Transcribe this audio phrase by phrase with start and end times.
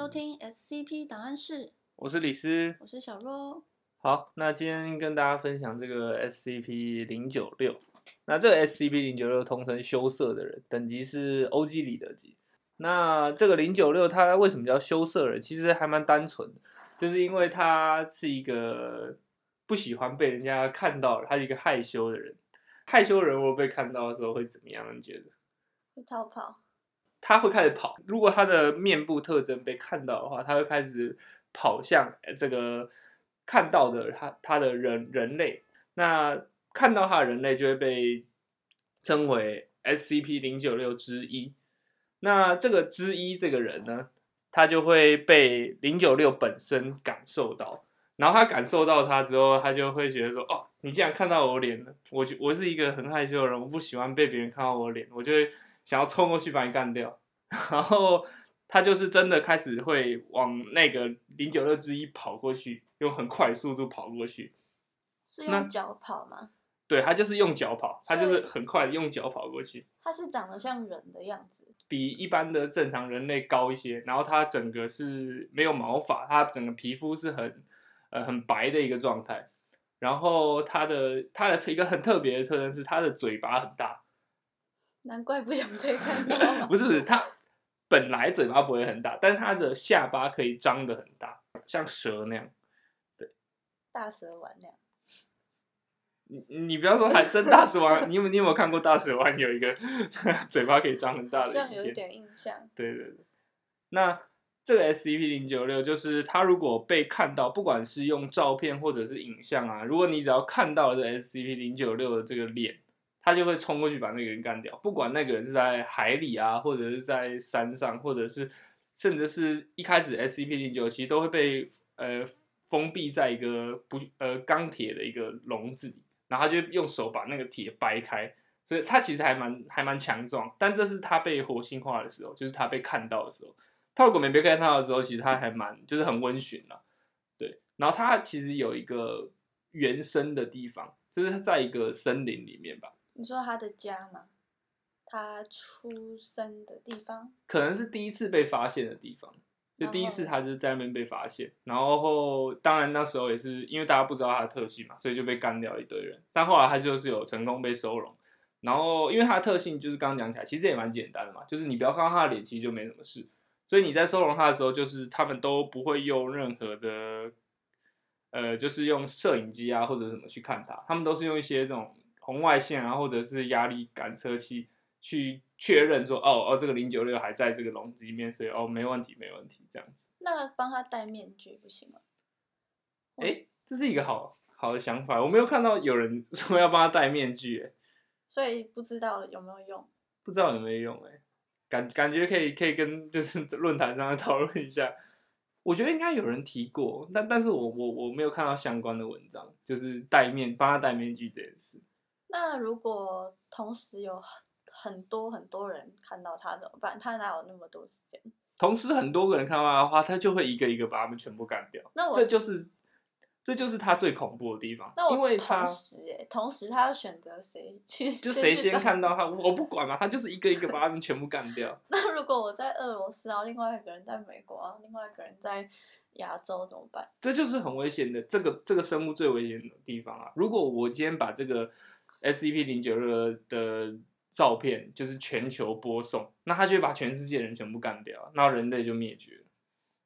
[0.00, 2.74] 收听 SCP 档案室，我是李斯。
[2.80, 3.62] 我是小若。
[3.98, 7.78] 好，那今天跟大家分享这个 SCP 零九六。
[8.24, 12.38] 那这个 SCP 零九六通称羞涩的人，等级是欧基里德级。
[12.78, 15.38] 那这个零九六它为什么叫羞涩人？
[15.38, 16.60] 其实还蛮单纯的，
[16.96, 19.18] 就是因为他是一个
[19.66, 22.34] 不喜欢被人家看到，他是一个害羞的人。
[22.86, 24.96] 害羞人如果被看到的时候会怎么样？
[24.96, 25.26] 你觉得？
[25.94, 26.59] 会逃跑。
[27.20, 27.96] 他会开始跑。
[28.06, 31.16] 如果他的面部特征被看到的话，他会开始
[31.52, 32.88] 跑向这个
[33.44, 35.64] 看到的他他的人人类。
[35.94, 36.40] 那
[36.72, 38.24] 看到他的人类就会被
[39.02, 41.52] 称为 SCP 零九六之一。
[42.20, 44.08] 那这个之一这个人呢，
[44.50, 47.84] 他就会被零九六本身感受到。
[48.16, 55.50] 然后他感受到他之后，他就会觉得说：“哦，你既然看到我脸了，我就我是一个很害羞的人，我不喜欢被别人看到我脸，我就会。”
[55.90, 57.18] 想要冲过去把你干掉，
[57.72, 58.24] 然后
[58.68, 64.52] 他就是真的开始会往那个零九六之一跑过去，用很快速度跑过去。
[65.26, 66.50] 是用脚跑吗？
[66.86, 69.84] 对，他就是用脚跑，他就是很快的用脚跑过去。
[70.00, 77.64] 他是长得像人的样子，比一般的正常人类高一些，然后他整个是没有毛发，他整个皮肤是很
[78.10, 79.48] 呃很白的一个状态。
[79.98, 84.00] 然后他的他的一个很特别的特征是他的嘴巴很大。
[85.02, 86.66] 难怪不想被 看到。
[86.66, 87.22] 不是他
[87.88, 92.50] 本来嘴巴不会很大，但是他的下巴可以张的很大，像蛇那样。
[93.16, 93.30] 对，
[93.90, 94.74] 大蛇丸那样。
[96.32, 99.74] 你你不要说还真大蛇丸，你有你有没有看过大蛇丸有一个
[100.48, 101.46] 嘴巴可以张很大的？
[101.46, 102.54] 好像有一点印象。
[102.74, 103.24] 对对对。
[103.88, 104.20] 那
[104.62, 112.78] 这个 SCP 零九六就是他如果被看到，不管是用照片或者是影像啊，如果你只要看到这 SCP 零九六的这个脸。
[113.22, 118.50] 他就会冲过去把那个人干掉，不管那个人是在海里啊，或者是在山上，或者是
[118.96, 122.24] 甚至是一开始 SCP 零九其实都会被呃
[122.68, 128.32] 封闭在一个不呃钢铁的一个笼子里，然后他就用手把那个铁掰开，
[128.64, 130.54] 所以他其实还蛮还蛮强壮。
[130.58, 133.54] 但这是他被活性化的时候，就是他被看到的时候。
[133.92, 136.80] 他如果没被看到的时候，其实他还蛮就是很温驯了，
[137.36, 137.58] 对。
[137.76, 139.30] 然后他其实有一个
[139.72, 142.92] 原生的地方，就是他在一个森林里面吧。
[143.20, 144.24] 你说他的家吗？
[145.04, 149.30] 他出生的地方，可能是第一次被发现的地方，
[149.76, 151.52] 就第一次他就是在那边被发现。
[151.64, 156.22] 然后，当然那时候也是因为大家不知道他的特性嘛，所以就被干掉一堆人。
[156.32, 158.16] 但后来他就是有成功被收容。
[158.62, 163.28] 然后，因为他的特性就是刚刚讲起来，其实也蛮简单的嘛，就是你不要看到他的脸，其实就没什么事。
[163.68, 167.32] 所以你在收容他的时候，就是他们都不会用任何的，
[168.30, 171.94] 呃，就是用摄影机啊或者什么去看他，他们都是用一些这种。
[172.20, 174.68] 红外线啊，或者是压力感测器
[175.00, 180.06] 去确认说，哦哦，这个零九六还在这个笼子里面，所以哦，没问题，没问题，这样子。
[180.20, 181.98] 那帮他戴面具不行吗？
[183.16, 183.28] 哎，
[183.66, 187.72] 这是一个好好的想法，我没有看到有人 说要帮他戴面具，哎，
[188.28, 189.88] 所以不知道有没有用，
[190.22, 191.20] 不知道有没有用，哎，
[191.68, 194.94] 感感觉可以可以跟 就是论坛上讨论一下。
[195.62, 201.78] 我觉得应该有人提过，但但是我我我没有看到相关的文章，就是戴面帮他戴面具这件事。
[202.30, 204.42] 那如果同时有很
[204.72, 206.98] 很多很多人看到他怎么办？
[206.98, 208.20] 他哪有那么多时间？
[208.56, 211.82] 同时很多个人看到他的话，他就会一个一个把他们全部干掉。
[211.94, 212.68] 那我这就是
[213.42, 214.92] 这就是他最恐怖的地方。
[214.96, 218.12] 那我同时哎，同时他要选择谁去？
[218.12, 221.76] 就谁先看到他，我不管嘛，他就是一个一个把他们全部干掉。
[221.88, 225.68] 那如果我在俄罗斯，然后另外一个人在美国，然后另外一个人在
[226.14, 227.08] 亚洲怎么办？
[227.18, 230.30] 这就是很危险的，这个这个生物最危险的地方啊！
[230.36, 231.70] 如果我今天把这个。
[232.22, 233.98] SCP 零九六的
[234.30, 239.44] 照片就是全球播送，那他就会把全世界人全部干掉，那人类就灭绝了。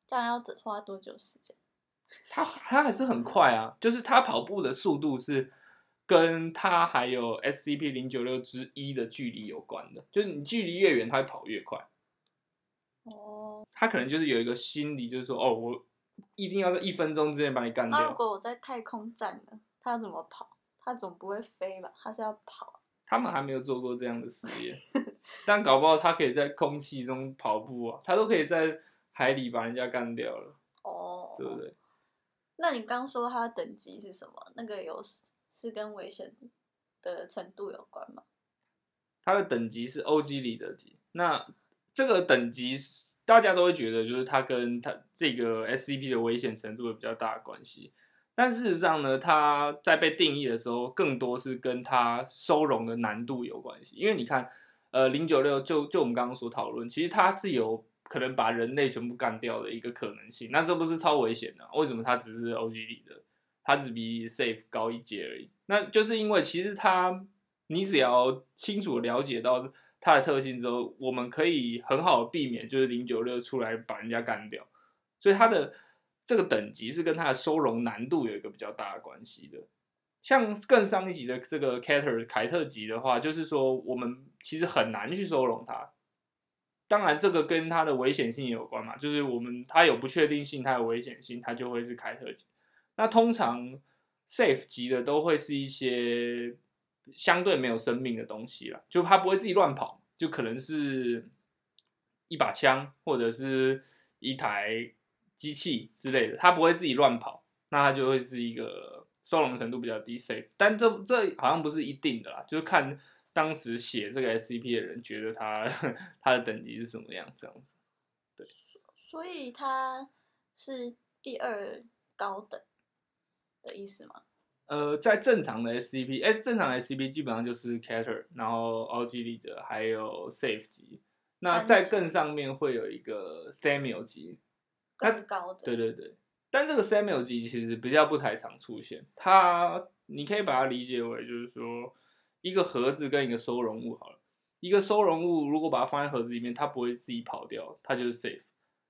[0.06, 1.56] 这样要花多久时间？
[2.28, 5.52] 他他还是很快啊，就是他跑步的速度是
[6.06, 11.78] 跟他还有 SCP 零九六之一的距离有关的，就是你距离越远，他会跑越快。
[13.04, 15.86] 哦，他可能就是有一个心理，就是说，哦，我
[16.36, 17.98] 一定要在一分钟之内把你干掉。
[17.98, 19.60] 那如果我在太空站呢？
[19.80, 20.53] 他要怎么跑？
[20.84, 21.92] 他总不会飞吧？
[21.96, 22.80] 他是要跑。
[23.06, 24.76] 他们还没有做过这样的实验，
[25.46, 28.80] 但搞不好他可以在空气中跑步啊，他都可以在
[29.12, 30.56] 海里把人家干掉了。
[30.82, 31.74] 哦，对不对？
[32.56, 34.34] 那你刚说他的等级是什么？
[34.56, 35.00] 那个有
[35.52, 36.34] 是跟危险
[37.02, 38.22] 的程度有关吗？
[39.22, 40.98] 它的等级是欧基里德级。
[41.12, 41.46] 那
[41.92, 42.76] 这个等级
[43.24, 47.92] 大家都会觉得，就是它跟它这个 SCP 的危险程度有比较大的关系。
[48.34, 53.96] 但事实上呢，它在被定义的时候，更多是跟它收容的难度有关系。
[53.96, 54.50] 因为你看，
[54.90, 60.50] 呃，零九六就就我们刚刚所讨论，其实它是有可能把人类全部干掉的一个可能性。
[60.50, 61.64] 那这不是超危险的？
[61.78, 63.22] 为什么它只是 OG 里的？
[63.62, 65.48] 它只比 Safe 高一阶而已。
[65.66, 67.24] 那就是因为其实它，
[67.68, 74.66] 你只要清楚了解到它的特性之后，我们可以很好的避免就是零九六出来把人家干掉。
[75.18, 75.72] 所以它的
[76.24, 79.58] 这个等级是跟它的收容难度有一个比较大的关系的。
[80.22, 85.90] 像更上一级的这个 Cater 凯特级的话，就是说我们其实很难去收容它。
[86.88, 92.46] 当然，这个跟它的危险性有关嘛，就是我们它有不确定性，它有危险性，它就会是凯特级。
[92.96, 93.78] 那通常
[94.26, 96.56] Safe 级的都会是一些
[97.12, 101.28] 相对没有生命的东西了，就它不会自己乱跑，就可能是
[102.28, 103.84] 一把枪或者是
[104.20, 104.92] 一台
[105.36, 110.50] 机器之类的，它不会自己乱跑，那它就会是一个收容程度比较低 Safe。
[110.56, 112.98] 但这这好像不是一定的啦，就是看。
[113.34, 115.68] 当时写这个 SCP 的人觉得它
[116.20, 117.74] 它 的等级是什么样这样子，
[118.36, 118.46] 对，
[118.94, 120.08] 所以它
[120.54, 121.82] 是第二
[122.14, 122.60] 高等
[123.64, 124.22] 的意思吗？
[124.66, 131.00] 呃，在正常的 SCP，哎正常的 SCP 基本上就是 Cater，然后 OG 里的还有 Safe 级，
[131.40, 134.38] 那在更上面会有一个 Samuel 级，
[134.96, 136.14] 更高的，对对对，
[136.50, 141.94] 但这个 Samuel 级其实比较不太常出现，它你可以把它理解为就是说。
[142.44, 144.18] 一个盒子跟一个收容物好了，
[144.60, 148.42] 一个收容物如果把它放在盒子里面，它不会自己跑掉，它就是 safe。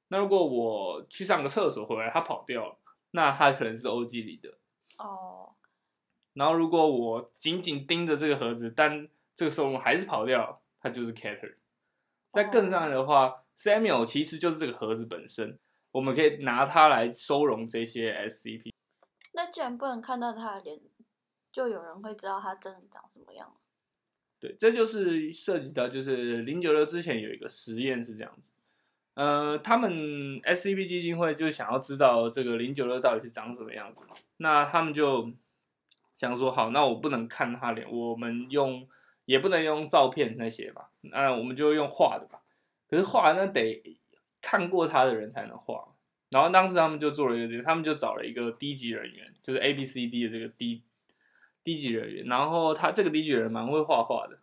[0.08, 2.76] 那如果我去上个厕所回来，它跑掉了，
[3.12, 4.58] 那它可能是 OG 里的。
[4.98, 5.52] 哦。
[6.32, 11.54] 然后如果我紧紧盯着这个盒子，但这个收容物还是跑掉，它就是 cater。
[12.32, 15.60] 再更上来的话，Samuel 其实就是这个盒子本身，
[15.94, 18.70] 我们可以拿它来收容这些 SCP。
[19.32, 20.80] 那既然不能看到他的脸。
[21.54, 23.48] 就有人会知道他真的长什么样
[24.40, 28.50] 对，这就是涉及到，就是零九六之前有一个实验是这样子，
[29.14, 29.92] 呃，他们
[30.40, 34.02] SCP 基金会就想要知道这个零九六到底是长什么样子，
[34.38, 35.30] 那他们就
[36.16, 38.88] 想说，好，那我不能看他脸，我们用
[39.26, 42.40] 也不能用照片那些吧，那我们就用画的吧。
[42.88, 44.00] 可是画那得
[44.44, 45.88] 看过他的人才能画，
[46.30, 50.82] 然后当时他们就做了一个这个，他们就找了一个低级人员，就是 A B C D 的这个低。
[51.64, 54.38] 低级人员，然后他这个低级人蛮会画画的，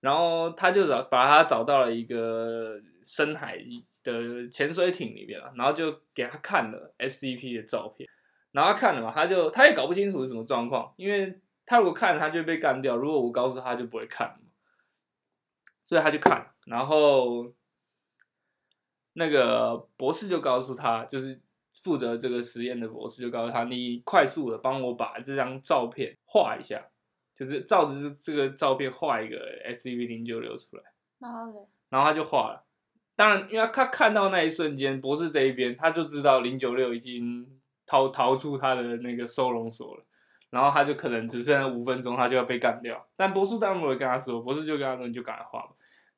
[0.00, 3.56] 然后他就找把他找到了一个深海
[4.04, 8.06] 的潜水艇里面了，然后就给他看了 SCP 的照片，
[8.50, 14.38] 然后看了嘛，他就他也搞不清楚是什么状况，因为他如果看他就被干掉，如果我告诉他就不会看，
[15.86, 17.50] 所以他就看，然后
[19.14, 21.40] 那个博士就告诉他，就是。
[21.82, 26.80] 负责这个实验的博士就告诉他：“你快速的帮我把这张照片画一下，
[27.34, 29.36] 就是照着这个照片画一个
[29.74, 30.82] SCP 零九六出来。”
[31.18, 31.66] 然后呢？
[31.88, 32.62] 然后他就画了。
[33.16, 37.44] 当然，因为他看到那一瞬间，博士这一边他就知道零九六已经
[37.86, 40.04] 逃逃出他的那个收容所了。
[40.50, 43.04] 然后他就可能只剩五分钟，他就要被干掉。
[43.16, 45.72] 但博士当然不会跟他说，博士就跟他说：“你就赶快画吧。”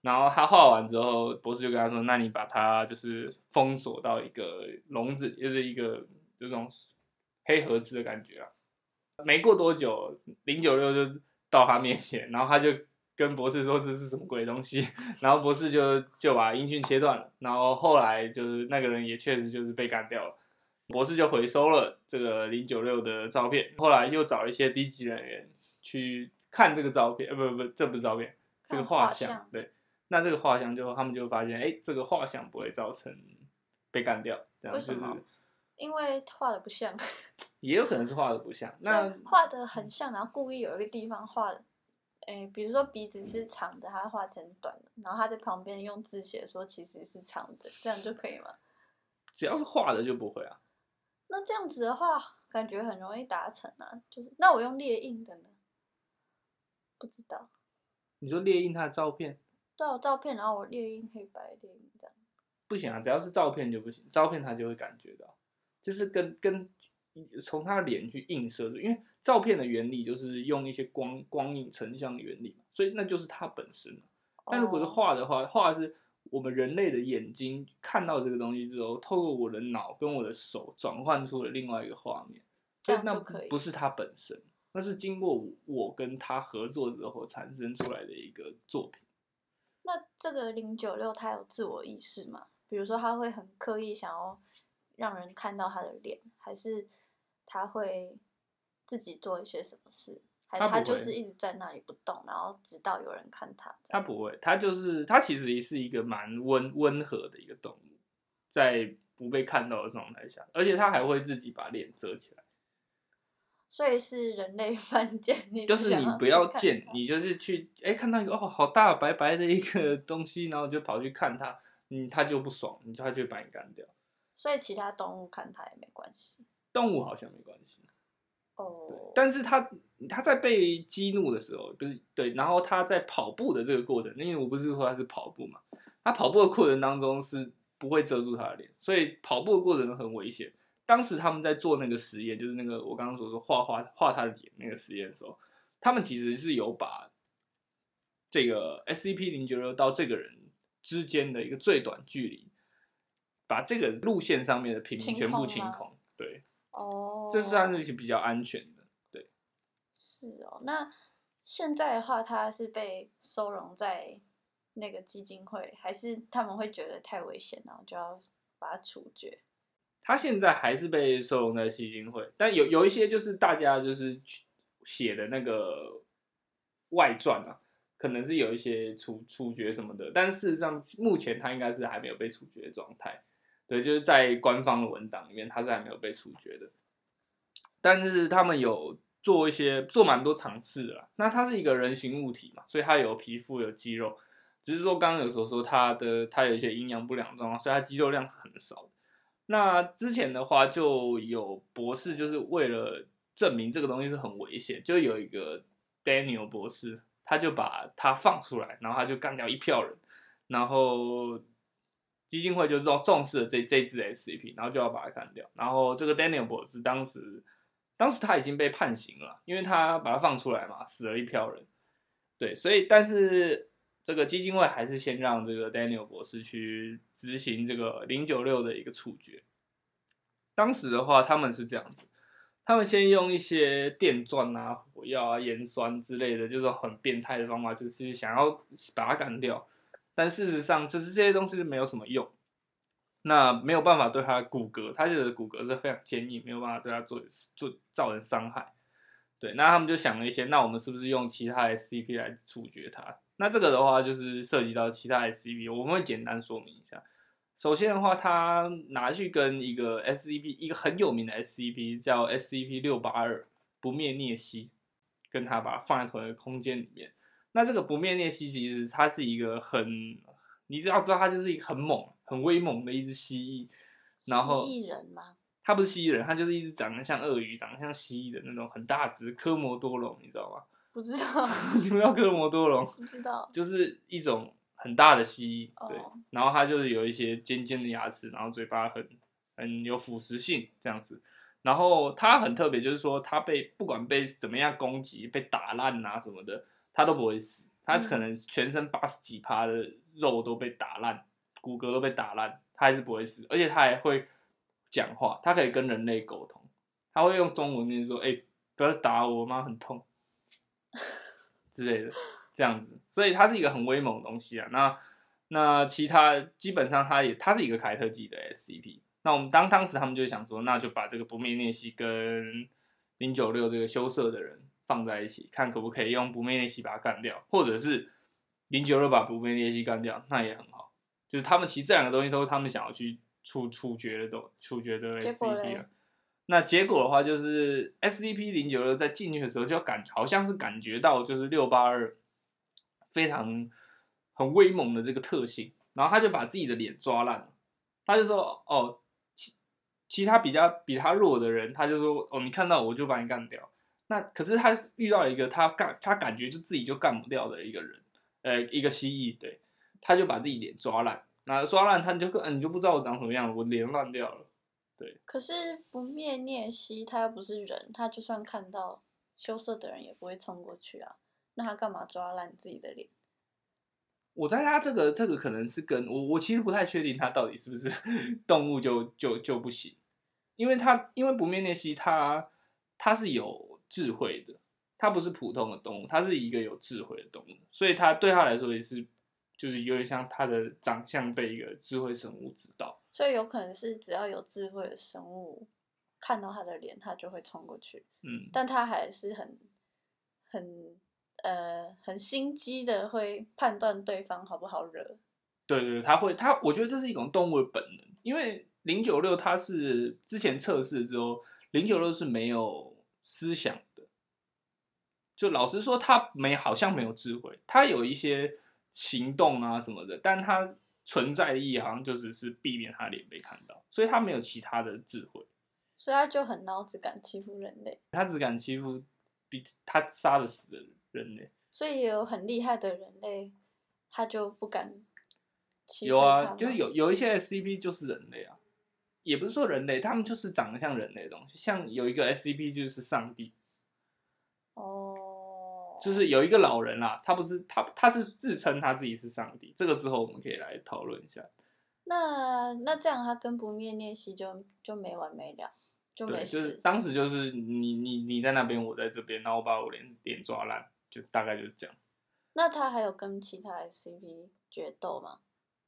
[0.04, 6.06] 然后他画完之后，博士就跟他说：“那你把它就是封锁到一个笼子，就是一个
[6.38, 6.68] 这种
[7.46, 8.46] 黑盒子的感觉啊。”
[9.24, 10.14] 没过多久，
[10.44, 11.18] 零九六就
[11.48, 12.70] 到他面前，然后他就
[13.16, 14.86] 跟博士说：“这是什么鬼东西？”
[15.22, 17.32] 然后博士就就把音讯切断了。
[17.38, 20.36] 然后后来就是那个人也确实就是被干掉了。
[20.88, 23.72] 博士就回收了这个零九六的照片。
[23.78, 25.48] 后来又找一些低级人员
[25.80, 28.36] 去看这个照片，呃，不不不，这不是照片，
[28.68, 29.70] 这个画像，对。
[30.08, 33.12] 那这个画像就他们就发现，哎，这个画像不会造成
[33.90, 34.96] 被干掉，这样就是
[35.76, 36.96] 因为画的不像，
[37.60, 38.72] 也有可能是画的不像。
[38.80, 41.52] 那画的很像，然后故意有一个地方画，
[42.26, 48.54] 哎，比如说鼻子是长的，他画成短的，然后他在旁边用字写说其实是长的，这样就可以吗？
[49.32, 50.60] 只要是画的就不会啊。
[51.26, 54.00] 那这样子的话，感觉很容易达成啊。
[54.08, 55.48] 就是那我用猎印的呢？
[56.98, 57.48] 不知道。
[58.20, 59.40] 你说猎印他的照片？
[59.76, 62.14] 都有照片，然后我列印黑白列印这样。
[62.66, 64.04] 不行啊，只要是照片就不行。
[64.10, 65.36] 照片他就会感觉到，
[65.82, 66.68] 就是跟跟
[67.44, 74.00] 从他的脸去映射，因为照片的原理就是用一些光光影成像原理嘛，所以那就是它本身。
[74.46, 75.94] 但如果是画的话，画是
[76.30, 82.42] 我们人类的眼睛看到这个东西之后，透过我的脑跟我的手转换出了另外一个画面，
[82.82, 83.48] 这样就可以。
[83.48, 89.00] 不是它本身，那是经过我跟他合作之后产生出来的一个作品。
[89.84, 92.46] 那这个零九六他有自我意识吗？
[92.68, 94.40] 比如说他会很刻意想要
[94.96, 96.88] 让人看到他的脸，还是
[97.46, 98.18] 他会
[98.86, 100.22] 自己做一些什么事？
[100.46, 104.00] 还是他他不会就是一直在那里不动，然后直到有人看他这样？
[104.00, 107.98] 它不会，它就是它其实是一个蛮温温和的一个动物，
[108.48, 112.43] 在不被看到的状态下，而且它还会自己把脸遮起来。
[113.74, 123.84] 所以是人类 犯贱，你就是你不要去看见，你就是去哎、看到一个哦好大白白的一个东西，然后就跑去看它，嗯，它就不爽，你就它就把你干掉。
[124.36, 127.82] 所以其他动物看它也没关系动物好像没关系，
[128.56, 129.68] 对哦。，但是它
[130.08, 135.58] 它在被激怒的时候，不是对，然后它在跑步的这个过程，因为我不是说它是跑步嘛，
[136.04, 140.52] 它跑步的过程当中是不会遮住它的脸，所以跑步的过程中很危险。
[140.86, 145.38] 当时他们在做那个实验，就是那个我刚刚所说画画画他的脸那个实验的时候，
[145.80, 147.10] 他们其实是有把
[148.28, 150.50] 这个 SCP 零九六到这个人
[150.82, 152.50] 之间的一个最短距离，
[153.46, 158.84] 把这个路线上面的平民全部空清空，对，哦，这是算是比较安全的。
[159.10, 159.30] 对
[159.94, 160.60] 是哦。
[160.64, 160.92] 那
[161.40, 164.20] 现在的话，它是被收容在
[164.74, 168.20] 那个基金会，还是他们会觉得太危险，然后就要
[168.58, 169.40] 把它处决？
[170.04, 174.20] 他现在还是被收容在基金会，但有有一些就是大家就是
[174.82, 176.02] 写的那个
[176.90, 177.58] 外传啊，
[177.96, 183.22] 可能是有一些处处决什么的，但事实上目前他应该是还没有被处决的状态。
[183.66, 186.70] 对，就是在官方的文档里面，他是还没有被处决的。
[187.80, 191.08] 但是他们有做一些做蛮多尝试的啦。
[191.16, 194.18] 那它是一个人形物体嘛，所以它有皮肤有肌肉，
[194.62, 198.90] 只是说刚刚有所说它的它有一些营养不良状况，所以它肌肉量是很少的。
[199.46, 205.62] 那之前的话，就有博士就是为了证明这个东西是很危险，就有一个
[206.04, 209.94] Daniel 博士，他就把它放出来，然后他就干掉一票人，
[210.46, 211.38] 然后
[212.28, 215.48] 基金会就重重视了这这支 SCP，然后就要把它干掉。
[215.54, 217.42] 然后这个 Daniel 博士当时
[217.96, 221.64] 当时他已经被判刑了，因为他把它放出来嘛，死了一票人。
[222.38, 223.70] 对，所以但是
[224.04, 229.42] 这个基金会还是先让这个 Daniel 博士去执行这个零九六的一个处决。
[230.54, 232.04] 当时的话，他们是这样子，
[232.66, 238.50] 他们先用一些电钻啊、火药啊、盐酸之类的，就是很变态的方法，就是想要
[238.94, 239.66] 把它干掉。
[240.14, 242.30] 但事实上，就是这些东西没有什么用，
[243.22, 247.20] 那没有办法对他的骨骼，它的骨骼是非常坚硬，没有办法对他做
[247.56, 248.74] 做造成伤害。
[249.40, 253.16] 对，那他们就想了一些，那我们是不是用其他的 CP 来处决它？
[253.36, 257.02] 那这个的话，就是涉及到其他 SCP，我们会简单说明一下。
[257.56, 263.46] 首先的话，他拿去跟一个 SCP，一个很有名的 SCP 叫 SCP 六八二
[263.80, 264.70] 不灭涅蜥，
[265.30, 267.12] 跟他把它放在同一个空间里面。
[267.52, 270.18] 那这个不灭涅蜥其实它是一个很，
[270.66, 273.68] 你只要知道它就是一个很猛、很威猛的一只蜥蜴，
[274.26, 275.36] 然后蜥蜴人吗？
[275.62, 280.64] 它不是蜥蜴人，它就是一只长得像鳄鱼、长得像蜥蜴的那种很大只科摩多龙，你知道吗？
[280.94, 282.86] 不知道， 你们知道科摩多龙？
[282.86, 283.50] 不知道。
[283.52, 289.06] 就是一种很大的蜥蜴，对哦，然后它就是有一些尖尖的牙齿，然后嘴巴很
[289.56, 291.20] 很有腐蚀性这样子。
[291.62, 297.70] 然后它很特别，就是说它被不管被怎么样攻击，被打烂啊什么的，它都不会死。
[297.84, 301.24] 它可能全身八十几趴的肉都被打烂，
[301.60, 304.28] 骨骼都被打烂，它还是不会死，而且它还会
[304.90, 306.62] 讲话，它可以跟人类沟通，
[307.12, 308.38] 它会用中文跟你说：“哎、
[308.76, 310.00] 不要打我，我妈很痛。”
[311.70, 312.10] 之类的，
[312.54, 314.68] 这样子，所以它是一个很威猛的东西啊。
[314.70, 314.98] 那
[315.48, 319.00] 那其他基本上它也它是一个凯特级的 SCP。
[319.22, 322.68] 那我们当当时他们就想说，那就把这个不灭裂隙跟
[323.18, 328.12] 零九六这个羞涩的人放在一起，看可不可以用不灭裂隙把它干掉，或者是
[328.68, 330.92] 零九六把不灭裂隙干掉，那也很好。
[331.28, 335.86] 就是他们其实这两个东西都是他们想要去处处决的都处决的 SCP 嘞啊。
[336.46, 342.14] 那结果的话，就是 SCP 零九六在进去的时候就感好像是感觉到就是六八二
[343.10, 343.70] 非常
[344.34, 347.50] 很威猛的这个特性，然后他就把自己的脸抓烂，
[348.04, 348.98] 他就说哦，
[349.34, 349.52] 其
[350.06, 353.70] 其他比较比他弱的人，他就说哦，你看到我就把你干掉。
[354.08, 358.00] 那可是他遇到一个他干他感觉就自己就干不掉的一个人，
[358.42, 359.60] 呃，一个蜥蜴，对，
[360.02, 364.43] 他就把自己脸抓烂，那抓烂他就嗯你就不知道我长什么样，我脸烂掉了。
[365.24, 365.52] 可是
[365.90, 369.02] 不灭颞蜥，他又不是人，他就算看到
[369.36, 371.16] 羞涩的人也不会冲过去啊。
[371.54, 373.08] 那他干嘛抓烂自己的脸？
[374.34, 377.88] 我猜他这个这个可能是跟我我其实不太确定他到底是不是
[378.46, 379.94] 动物就就就不行，
[380.56, 382.50] 因为他因为不灭颞蜥它
[382.98, 384.54] 它是有智慧的，
[384.98, 389.06] 他不是普通的动物，他是一个有智慧的动物，所以他对他来说也是
[389.56, 393.00] 就是有点像他的长相被一个智慧生物指导。
[393.14, 395.68] 所以有可能是只要有智慧的生物
[396.20, 399.56] 看到他的脸，他就会冲过去，嗯，但他还是很
[400.50, 400.96] 很
[401.44, 405.16] 呃很心机的会判断对方好不好惹。
[405.64, 411.40] 对对，他会他，我觉得这是一种动物的本能，因为零九六它是之前测试之后，
[411.70, 414.02] 零九六是没有思想的，
[415.36, 418.58] 就老实说，他没好像没有智慧，他有一些
[418.92, 425.46] 行动啊什么的，但他存在的意义好像就只是避免他脸被看到，所以他没有其他的智慧，
[425.96, 428.00] 所以他就很孬，只敢欺负人类。
[428.10, 429.02] 他只敢欺负
[429.48, 430.78] 比他杀的死的
[431.12, 431.50] 人类。
[431.70, 433.52] 所以也有很厉害的人类，
[434.10, 434.94] 他就不敢
[435.86, 438.56] 欺负有啊，就是有有一些 SCP 就是人类啊，
[439.24, 441.58] 也不是说人类，他们就是长得像人类的东西。
[441.58, 443.52] 像有一个 SCP 就是上帝，
[444.74, 445.03] 哦，
[446.04, 449.72] 就是有一个老人啦，他不是他他是自称他自己是上帝。
[449.76, 451.42] 这个之后我们可以来讨论一下。
[452.04, 455.70] 那那这样他跟不灭练习就就没完没了，
[456.14, 456.80] 就对，没就是事。
[456.82, 461.96] 当时就是你你你在那边，我在这边，然后我把我脸脸抓烂，就大概就是这样。
[462.52, 465.38] 那他还有跟其他 SCP 决斗吗？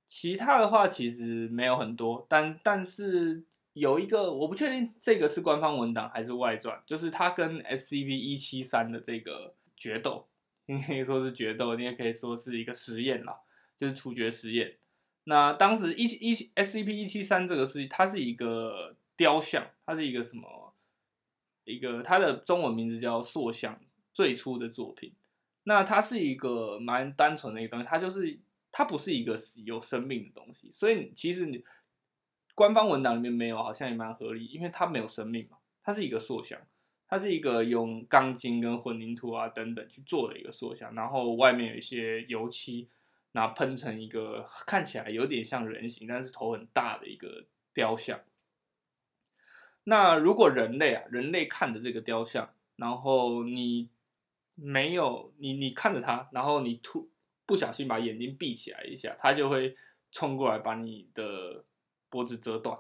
[0.09, 3.45] 其他的话其实没有很多，但但是
[3.75, 10.27] 有一个我不确定这个是官方文档还是外传，就是他跟 SCP 一七三的这个决斗，
[10.67, 13.41] 你可以说是决斗，你也可以说是一个实验啦，
[13.77, 14.79] 就是处决实验。
[15.25, 20.75] 那当时一七一 SCP 一七三这个是它是一个雕像，它是一个什么？
[21.65, 23.81] 一个它的中文名字叫塑像，
[24.13, 25.13] 最初的作品。
[25.65, 28.39] 那它是一个蛮单纯的一个东西，它就是
[28.71, 31.65] 它不是一个有生命的东西，所以其实你
[32.55, 36.61] 官方文档里面没有，好像也蛮合理，因为它没有生命嘛，它是一个塑像，
[37.09, 42.89] 它是一个用钢筋跟混凝土啊等等去做的一个塑像，然后外面有一些油漆，
[43.33, 48.21] 然后喷成一个看起来有点像人形，但是头很大的一个雕像。
[49.85, 53.89] 那如果人类啊，人类看着这个雕像，然后你
[54.57, 57.09] 没有你你看着它，然后你突
[57.47, 59.77] 不小心把眼睛闭起来一下，它就会
[60.11, 61.65] 冲过来把你的
[62.11, 62.77] 脖子折断。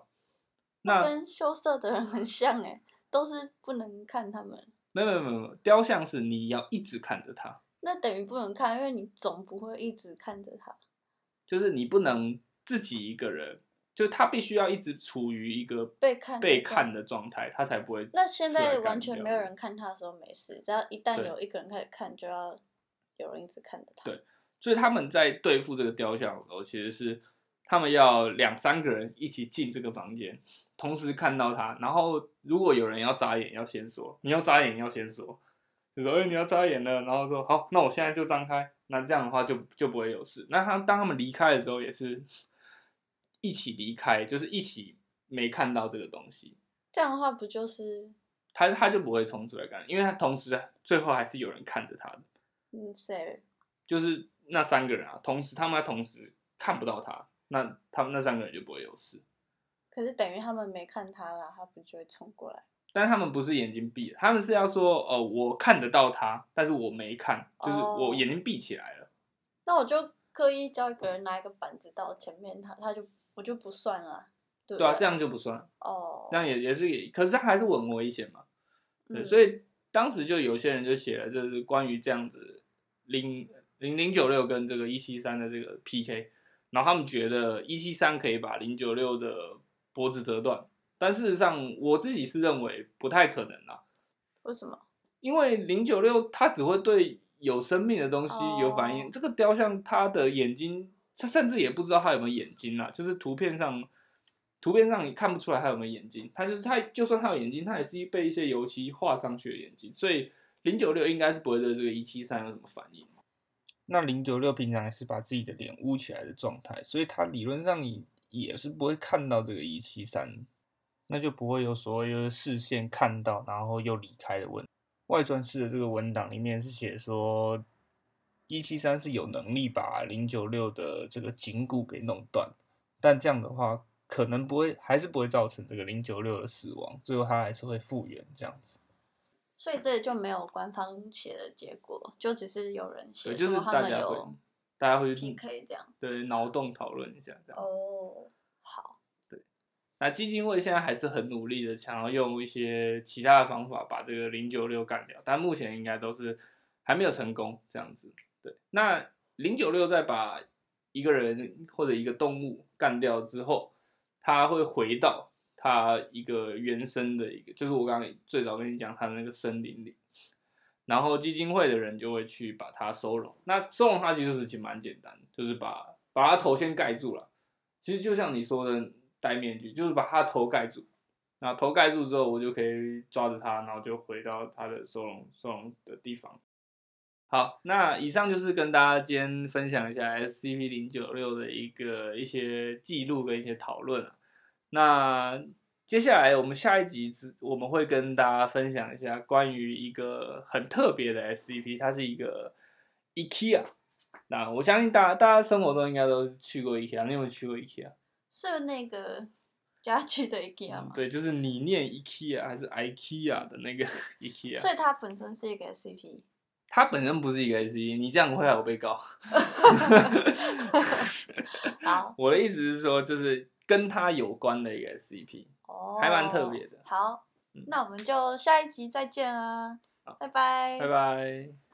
[0.82, 4.66] 那跟羞涩的人很像哎，都是不能看他们。
[4.92, 10.74] 没有没有没有，雕像是你要一直看着它，那等于不能看，因为你总不会一直看着他。
[11.46, 13.60] 就是你不能自己一个人，
[13.94, 18.08] 就他必须要一直处于一个被看被的状看的状态，他才不会。
[18.12, 22.58] 那现在完全没有人看他的时候没事，只要一旦有一个人开始看，就要
[23.18, 24.04] 有人一直看着他。
[24.04, 24.24] 对
[24.58, 27.22] 所以他们在对付这个雕像的时候，其实是
[27.66, 30.40] 他们要两三个人一起进这个房间，
[30.76, 31.76] 同时看到他。
[31.80, 35.40] 然后如果有人要眨眼，要先说你要眨眼，要先说，
[35.94, 38.70] 就说哎、你要眨眼了，然后说好，那我现在就张开。
[38.88, 40.46] 那这样的话就就不会有事。
[40.48, 42.22] 那他当他们离开的时候，也是
[43.40, 46.56] 一起离开，就是一起没看到这个东西，
[46.92, 48.08] 这样的话不就是
[48.52, 52.20] 他他就不会冲出来干，因为他同时最后还是有人看着他的。
[52.70, 53.42] 嗯谁？
[53.86, 59.20] 就是那三个人啊，同时他们同时看不到他，那他们那三个人就不会有事。
[59.90, 62.62] 可是等于他们没看他啦，他不就会冲过来？
[62.92, 69.10] 但是他们不是眼睛闭，他们是要说，呃，我看得到他，但是我没看，就是哦我眼睛闭起来了。
[69.64, 74.26] 那我就刻意叫一个人拿一个板子到前面，他他就我就不算了，
[74.66, 78.44] 对对啊，这样就不算，哦，这样也也是，可是还是很危险嘛。
[79.06, 82.62] 对，嗯所以当时就有些人就写了，就是关于这样子
[83.04, 86.32] 零零零九六跟这个一七三的这个 PK，
[86.76, 89.34] 然后他们觉得一七三可以把零九六的
[89.94, 90.62] 脖子折断，
[90.98, 93.84] 但事实上我自己是认为不太可能啦，
[94.42, 94.78] 为什么？
[95.20, 103.82] 因为零九六它只会对有生命的东西有反应，哦这个雕像它的眼睛，它甚至也不知道它有没有眼睛啦，就是图片上。
[104.58, 113.06] 图片上你看不出来它有没有眼睛，它就是它，就算它有眼睛，它也是被一些油漆画上去的眼睛，所以零九六应该是不会对这个一七三有什么反应。
[113.86, 120.44] 那零九六平常也是把自己的脸捂起来的状态，所以他理论上你也是不会看到这个一七三，
[121.06, 124.70] 那就不会有所谓就是视线看到然后又离开的问题。
[125.06, 127.64] 外传式的这个文档里面是写说，
[128.48, 132.50] 一七三是有能力把零九六的这个颈骨给弄断，
[133.00, 138.80] 但这样的话可能不会，还是不会造成这个零九六的死亡，最后他还是会复原这样子。
[139.58, 144.34] 所以这就没有官方写的结果，就只是有人写对，就是说他大家会有
[144.78, 145.86] 大家会去 PK 这样。
[145.98, 147.62] 对脑洞讨论一下这样。
[147.62, 148.30] 哦，
[148.62, 149.00] 好，
[149.98, 156.38] 那基金会现在还是很努力的，想要用一些其他的方法把这个零九六干掉，但目前应该都是
[156.82, 158.12] 还没有成功这样子。
[158.42, 160.38] 对，那零九六在把
[160.92, 163.72] 一个人或者一个动物干掉之后，
[164.20, 169.96] 它会回到它一个原生的一个，就是我刚刚最早跟你讲它的那个森林里。
[170.84, 173.36] 然后基金会的人就会去把它收容。
[173.42, 177.28] 那收容它其实其实蛮简单，就是把把它头先盖住了。
[177.80, 180.86] 其实就像你说的戴面具，就是把它头盖住。
[181.40, 186.40] 那头盖住之后，我就可以抓着它，然后就回到它的收容收容的地方。
[187.26, 194.14] 好，那以上就是跟大家今天分享一下 SCP 零九六的一个一些记录跟一些讨论啊。
[194.76, 195.42] 那
[195.86, 202.54] 接下来我们下一集只我们会跟大家分享一下关于一个很特别的 SCP，它是一个
[203.14, 203.64] IKEA。
[204.26, 207.90] 那我相信大家大家生活中应该都去过 IKEA，你有没有去过 IKEA？
[208.30, 209.24] 是那个
[209.80, 210.90] 家具的 IKEA 吗？
[210.94, 213.86] 对，就是你念 IKEA 还是 IKEA 的那个
[214.20, 214.60] IKEA。
[214.60, 216.20] 所以它本身是一个 SCP。
[216.68, 218.98] 它本身不是一个 SCP，你这样会害我被告。
[221.82, 226.78] 好， 我的意思是说，就是跟他有关的一个 SCP，哦，还蛮特别的。
[226.84, 227.24] 好
[227.54, 229.78] 嗯，那我们就下一集再见啦，
[230.18, 231.65] 拜拜，拜拜。